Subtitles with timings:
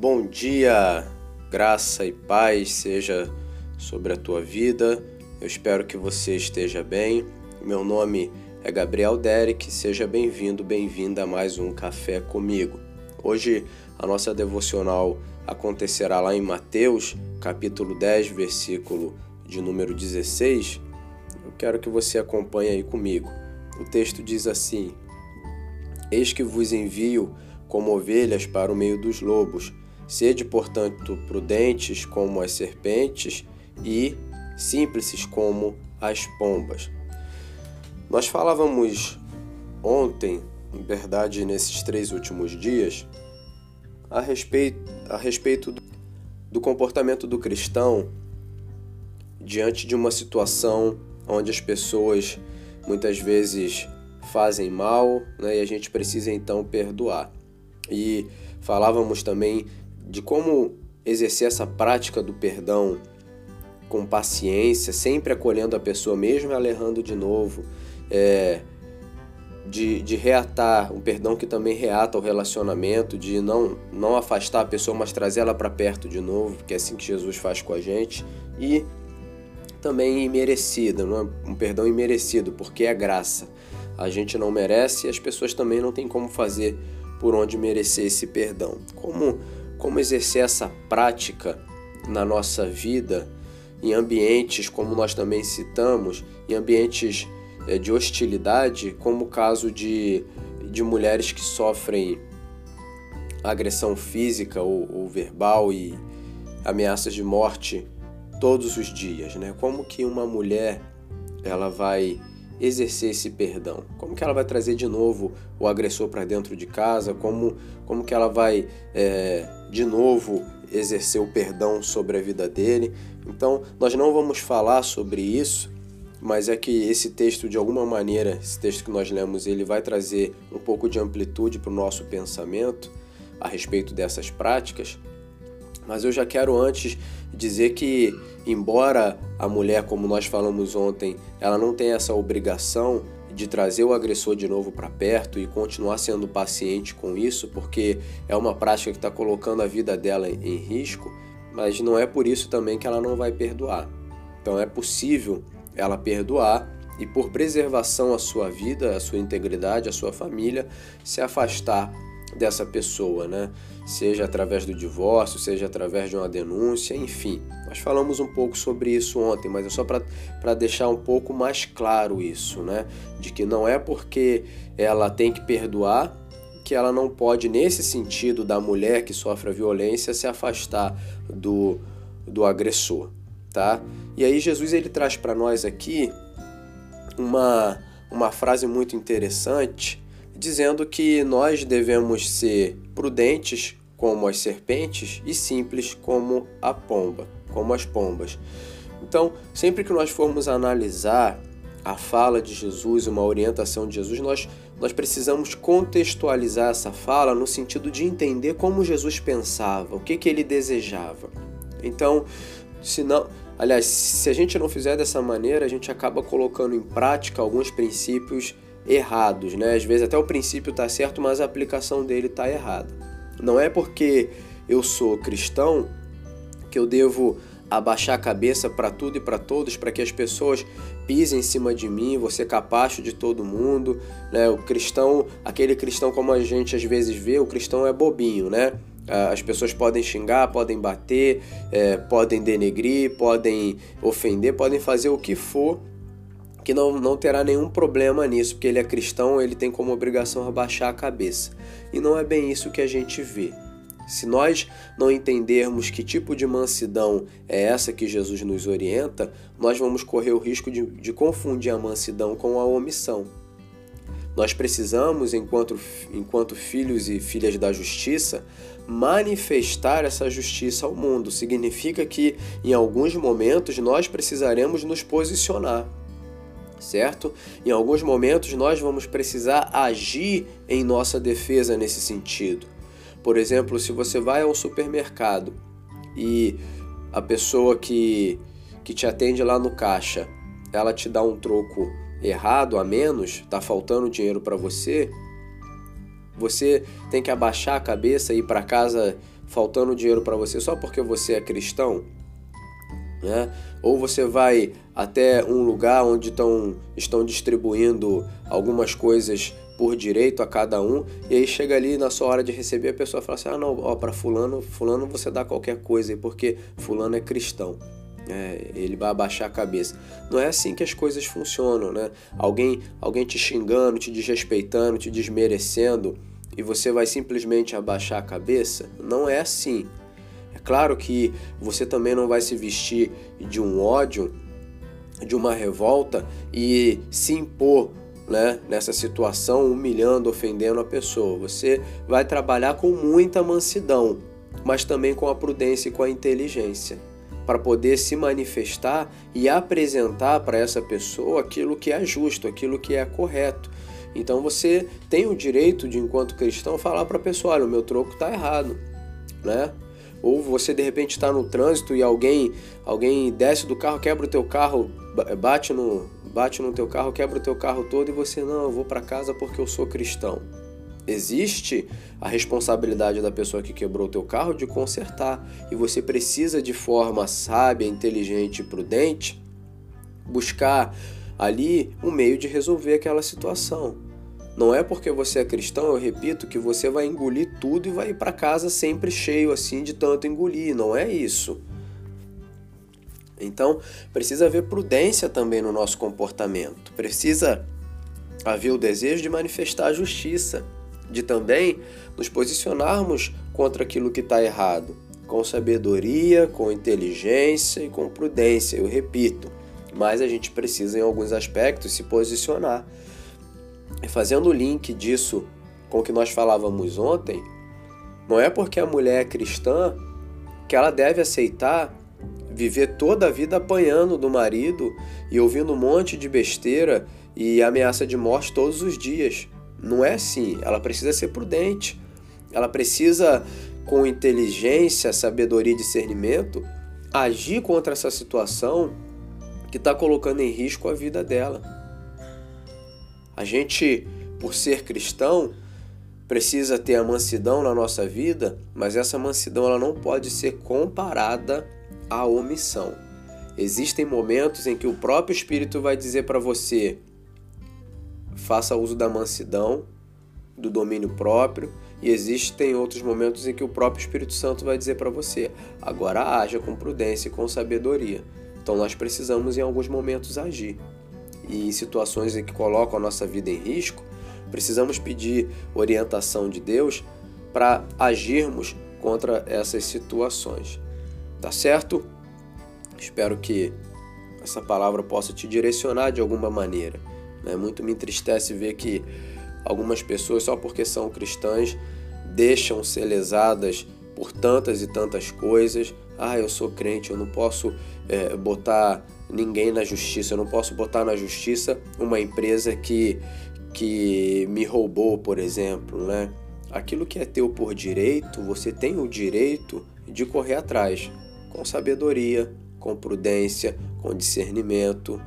[0.00, 1.04] Bom dia,
[1.50, 3.28] graça e paz seja
[3.76, 5.02] sobre a tua vida.
[5.40, 7.26] Eu espero que você esteja bem.
[7.60, 8.30] Meu nome
[8.62, 9.68] é Gabriel Derek.
[9.72, 12.78] Seja bem-vindo, bem-vinda a mais um Café comigo.
[13.24, 13.64] Hoje
[13.98, 20.80] a nossa devocional acontecerá lá em Mateus, capítulo 10, versículo de número 16.
[21.44, 23.28] Eu quero que você acompanhe aí comigo.
[23.80, 24.94] O texto diz assim:
[26.08, 27.34] Eis que vos envio
[27.66, 29.74] como ovelhas para o meio dos lobos.
[30.08, 33.44] Sede, portanto, prudentes como as serpentes
[33.84, 34.16] e
[34.56, 36.90] simples como as pombas.
[38.08, 39.18] Nós falávamos
[39.82, 43.06] ontem, em verdade, nesses três últimos dias,
[44.10, 44.78] a respeito,
[45.10, 45.82] a respeito do,
[46.50, 48.08] do comportamento do cristão
[49.38, 52.38] diante de uma situação onde as pessoas
[52.86, 53.86] muitas vezes
[54.32, 57.30] fazem mal né, e a gente precisa então perdoar.
[57.90, 58.26] E
[58.60, 59.66] falávamos também
[60.08, 62.98] de como exercer essa prática do perdão
[63.88, 67.64] com paciência, sempre acolhendo a pessoa, mesmo ela errando de novo,
[68.10, 68.60] é,
[69.66, 74.64] de, de reatar, um perdão que também reata o relacionamento, de não, não afastar a
[74.64, 77.74] pessoa, mas trazer ela para perto de novo, que é assim que Jesus faz com
[77.74, 78.24] a gente,
[78.58, 78.84] e
[79.80, 81.48] também imerecida, é?
[81.50, 83.48] um perdão imerecido, porque é graça.
[83.96, 86.78] A gente não merece e as pessoas também não têm como fazer
[87.18, 88.78] por onde merecer esse perdão.
[88.94, 89.38] Como,
[89.78, 91.58] como exercer essa prática
[92.06, 93.28] na nossa vida
[93.82, 97.28] em ambientes, como nós também citamos, em ambientes
[97.66, 100.24] é, de hostilidade, como o caso de,
[100.70, 102.18] de mulheres que sofrem
[103.42, 105.96] agressão física ou, ou verbal e
[106.64, 107.86] ameaças de morte
[108.40, 109.54] todos os dias, né?
[109.60, 110.80] Como que uma mulher
[111.44, 112.20] ela vai
[112.60, 113.84] exercer esse perdão?
[113.96, 117.14] Como que ela vai trazer de novo o agressor para dentro de casa?
[117.14, 117.56] Como,
[117.86, 122.92] como que ela vai é, de novo exercer o perdão sobre a vida dele?
[123.26, 125.70] Então, nós não vamos falar sobre isso,
[126.20, 129.80] mas é que esse texto, de alguma maneira, esse texto que nós lemos, ele vai
[129.80, 132.90] trazer um pouco de amplitude para o nosso pensamento
[133.40, 134.98] a respeito dessas práticas.
[135.86, 136.98] Mas eu já quero antes
[137.32, 143.02] dizer que, embora a mulher, como nós falamos ontem, ela não tenha essa obrigação
[143.34, 147.98] de trazer o agressor de novo para perto e continuar sendo paciente com isso, porque
[148.28, 151.12] é uma prática que está colocando a vida dela em risco,
[151.52, 153.88] mas não é por isso também que ela não vai perdoar.
[154.42, 155.42] Então é possível
[155.76, 156.68] ela perdoar
[156.98, 160.66] e, por preservação à sua vida, à sua integridade, à sua família,
[161.04, 161.92] se afastar
[162.38, 163.50] dessa pessoa, né?
[163.86, 167.42] Seja através do divórcio, seja através de uma denúncia, enfim.
[167.66, 171.64] Nós falamos um pouco sobre isso ontem, mas é só para deixar um pouco mais
[171.64, 172.86] claro isso, né?
[173.18, 174.44] De que não é porque
[174.76, 176.16] ela tem que perdoar
[176.64, 180.94] que ela não pode, nesse sentido da mulher que sofre a violência, se afastar
[181.26, 181.80] do,
[182.26, 183.08] do agressor,
[183.50, 183.80] tá?
[184.14, 186.12] E aí Jesus ele traz para nós aqui
[187.16, 187.78] uma,
[188.10, 190.02] uma frase muito interessante
[190.38, 197.74] dizendo que nós devemos ser prudentes como as serpentes e simples como a pomba, como
[197.74, 198.38] as pombas.
[199.02, 201.40] Então, sempre que nós formos analisar
[201.84, 204.48] a fala de Jesus, uma orientação de Jesus, nós,
[204.80, 210.28] nós precisamos contextualizar essa fala no sentido de entender como Jesus pensava, o que, que
[210.28, 211.30] ele desejava.
[211.82, 212.24] Então,
[212.80, 213.26] se não,
[213.58, 217.72] aliás, se a gente não fizer dessa maneira, a gente acaba colocando em prática alguns
[217.72, 218.54] princípios
[218.88, 219.74] errados, né?
[219.74, 222.88] Às vezes até o princípio está certo, mas a aplicação dele está errada.
[223.40, 224.30] Não é porque
[224.68, 225.88] eu sou cristão
[226.70, 227.36] que eu devo
[227.70, 230.64] abaixar a cabeça para tudo e para todos, para que as pessoas
[231.06, 234.00] pisem em cima de mim, ser capacho de todo mundo,
[234.32, 234.48] né?
[234.48, 238.72] O cristão, aquele cristão como a gente às vezes vê, o cristão é bobinho, né?
[239.06, 241.40] As pessoas podem xingar, podem bater,
[241.72, 245.80] é, podem denegrir, podem ofender, podem fazer o que for,
[246.64, 250.46] que não, não terá nenhum problema nisso, porque ele é cristão, ele tem como obrigação
[250.46, 251.52] abaixar a cabeça.
[251.92, 253.52] E não é bem isso que a gente vê.
[254.06, 254.66] Se nós
[254.98, 260.32] não entendermos que tipo de mansidão é essa que Jesus nos orienta, nós vamos correr
[260.32, 263.26] o risco de, de confundir a mansidão com a omissão.
[264.34, 265.78] Nós precisamos, enquanto,
[266.12, 268.46] enquanto filhos e filhas da justiça,
[268.86, 271.30] manifestar essa justiça ao mundo.
[271.30, 275.86] Significa que, em alguns momentos, nós precisaremos nos posicionar
[276.80, 277.32] certo?
[277.64, 282.66] Em alguns momentos nós vamos precisar agir em nossa defesa nesse sentido.
[283.22, 285.52] Por exemplo, se você vai ao supermercado
[286.16, 286.56] e
[287.12, 288.38] a pessoa que,
[288.84, 290.28] que te atende lá no caixa,
[290.72, 291.90] ela te dá um troco
[292.22, 295.10] errado a menos, está faltando dinheiro para você,
[296.36, 299.16] você tem que abaixar a cabeça e ir para casa
[299.46, 302.04] faltando dinheiro para você só porque você é cristão,
[303.22, 303.52] né?
[303.82, 310.46] Ou você vai até um lugar onde tão, estão distribuindo algumas coisas por direito a
[310.46, 313.48] cada um, e aí chega ali na sua hora de receber, a pessoa fala assim:
[313.48, 317.76] ah, não, ó, para Fulano, Fulano você dá qualquer coisa porque Fulano é cristão.
[318.30, 319.98] É, ele vai abaixar a cabeça.
[320.30, 322.10] Não é assim que as coisas funcionam, né?
[322.36, 326.14] Alguém, alguém te xingando, te desrespeitando, te desmerecendo
[326.58, 328.90] e você vai simplesmente abaixar a cabeça?
[328.98, 329.86] Não é assim.
[330.58, 334.34] É claro que você também não vai se vestir de um ódio,
[335.24, 337.90] de uma revolta e se impor
[338.28, 341.38] né, nessa situação, humilhando, ofendendo a pessoa.
[341.38, 344.18] Você vai trabalhar com muita mansidão,
[344.64, 346.98] mas também com a prudência e com a inteligência
[347.46, 352.94] para poder se manifestar e apresentar para essa pessoa aquilo que é justo, aquilo que
[352.94, 353.70] é correto.
[354.14, 357.82] Então você tem o direito de, enquanto cristão, falar para a pessoa: olha, o meu
[357.82, 358.78] troco está errado,
[359.42, 359.72] né?
[360.22, 362.52] Ou você de repente está no trânsito e alguém
[362.84, 364.90] alguém desce do carro, quebra o teu carro,
[365.38, 368.70] bate no bate no teu carro, quebra o teu carro todo e você não, eu
[368.70, 370.42] vou para casa porque eu sou cristão.
[371.06, 371.88] Existe
[372.20, 376.74] a responsabilidade da pessoa que quebrou o teu carro de consertar e você precisa de
[376.74, 379.42] forma sábia, inteligente e prudente
[380.28, 380.94] buscar
[381.38, 384.07] ali um meio de resolver aquela situação.
[384.58, 388.10] Não é porque você é cristão, eu repito, que você vai engolir tudo e vai
[388.10, 391.60] ir para casa sempre cheio assim de tanto engolir, não é isso.
[393.40, 393.78] Então,
[394.12, 396.92] precisa haver prudência também no nosso comportamento.
[396.94, 397.64] Precisa
[398.44, 400.64] haver o desejo de manifestar a justiça
[401.08, 401.78] de também
[402.16, 404.96] nos posicionarmos contra aquilo que está errado,
[405.28, 409.52] com sabedoria, com inteligência e com prudência, eu repito.
[409.94, 412.84] Mas a gente precisa, em alguns aspectos, se posicionar.
[414.02, 415.44] E fazendo o link disso
[415.88, 417.42] com o que nós falávamos ontem,
[418.28, 419.96] não é porque a mulher é cristã
[420.68, 421.94] que ela deve aceitar
[422.50, 424.92] viver toda a vida apanhando do marido
[425.30, 429.48] e ouvindo um monte de besteira e ameaça de morte todos os dias.
[429.80, 430.58] Não é assim.
[430.62, 432.00] Ela precisa ser prudente.
[432.52, 433.44] Ela precisa,
[433.86, 436.62] com inteligência, sabedoria e discernimento,
[437.12, 438.92] agir contra essa situação
[439.70, 441.77] que está colocando em risco a vida dela.
[443.38, 444.04] A gente,
[444.40, 445.52] por ser cristão,
[446.26, 451.64] precisa ter a mansidão na nossa vida, mas essa mansidão ela não pode ser comparada
[452.10, 452.96] à omissão.
[453.56, 456.98] Existem momentos em que o próprio Espírito vai dizer para você:
[458.34, 459.84] faça uso da mansidão,
[460.56, 464.96] do domínio próprio, e existem outros momentos em que o próprio Espírito Santo vai dizer
[464.96, 468.20] para você: agora haja com prudência e com sabedoria.
[468.60, 470.76] Então nós precisamos em alguns momentos agir.
[471.48, 474.04] E situações em que colocam a nossa vida em risco,
[474.50, 477.04] precisamos pedir orientação de Deus
[477.52, 480.80] para agirmos contra essas situações.
[481.40, 482.04] Tá certo?
[482.98, 483.72] Espero que
[484.42, 486.98] essa palavra possa te direcionar de alguma maneira.
[487.44, 487.56] Né?
[487.56, 489.04] Muito me entristece ver que
[489.64, 491.76] algumas pessoas, só porque são cristãs,
[492.34, 495.94] deixam ser lesadas por tantas e tantas coisas.
[496.18, 497.72] Ah, eu sou crente, eu não posso
[498.08, 503.18] é, botar ninguém na justiça, eu não posso botar na justiça uma empresa que,
[503.72, 506.32] que me roubou, por exemplo, né?
[506.70, 511.10] Aquilo que é teu por direito, você tem o direito de correr atrás,
[511.50, 515.20] com sabedoria, com prudência, com discernimento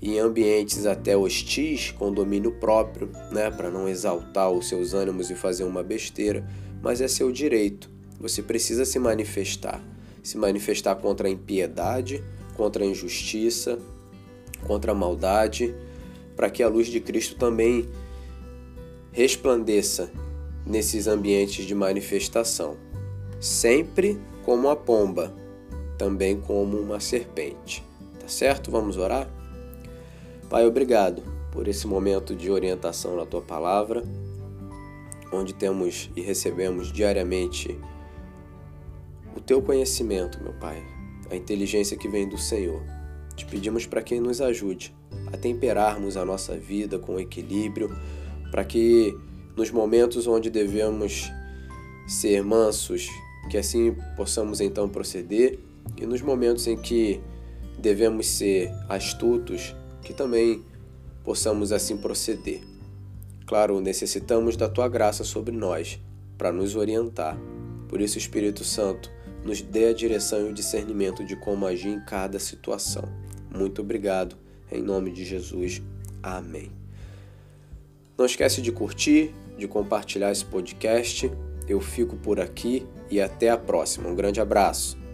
[0.00, 5.34] em ambientes até hostis, com domínio próprio, né, para não exaltar os seus ânimos e
[5.34, 6.46] fazer uma besteira,
[6.82, 7.90] mas é seu direito.
[8.20, 9.82] Você precisa se manifestar,
[10.22, 12.22] se manifestar contra a impiedade,
[12.56, 13.78] contra a injustiça,
[14.66, 15.74] contra a maldade,
[16.34, 17.88] para que a luz de Cristo também
[19.12, 20.10] resplandeça
[20.66, 22.76] nesses ambientes de manifestação,
[23.40, 25.32] sempre como a pomba,
[25.96, 27.84] também como uma serpente.
[28.18, 28.70] Tá certo?
[28.70, 29.30] Vamos orar?
[30.50, 34.02] Pai, obrigado por esse momento de orientação na tua palavra,
[35.32, 37.78] onde temos e recebemos diariamente
[39.34, 40.82] o teu conhecimento, meu Pai,
[41.30, 42.82] a inteligência que vem do Senhor.
[43.34, 44.94] Te pedimos para que nos ajude
[45.32, 47.94] a temperarmos a nossa vida com equilíbrio,
[48.50, 49.16] para que
[49.56, 51.30] nos momentos onde devemos
[52.06, 53.08] ser mansos,
[53.50, 55.58] que assim possamos então proceder,
[55.96, 57.20] e nos momentos em que
[57.78, 60.62] devemos ser astutos, que também
[61.24, 62.60] possamos assim proceder.
[63.46, 66.00] Claro, necessitamos da tua graça sobre nós
[66.36, 67.38] para nos orientar.
[67.88, 69.10] Por isso, Espírito Santo,
[69.46, 73.04] nos dê a direção e o discernimento de como agir em cada situação.
[73.48, 74.36] Muito obrigado.
[74.70, 75.80] Em nome de Jesus.
[76.20, 76.72] Amém.
[78.18, 81.30] Não esquece de curtir, de compartilhar esse podcast.
[81.68, 84.08] Eu fico por aqui e até a próxima.
[84.08, 85.05] Um grande abraço.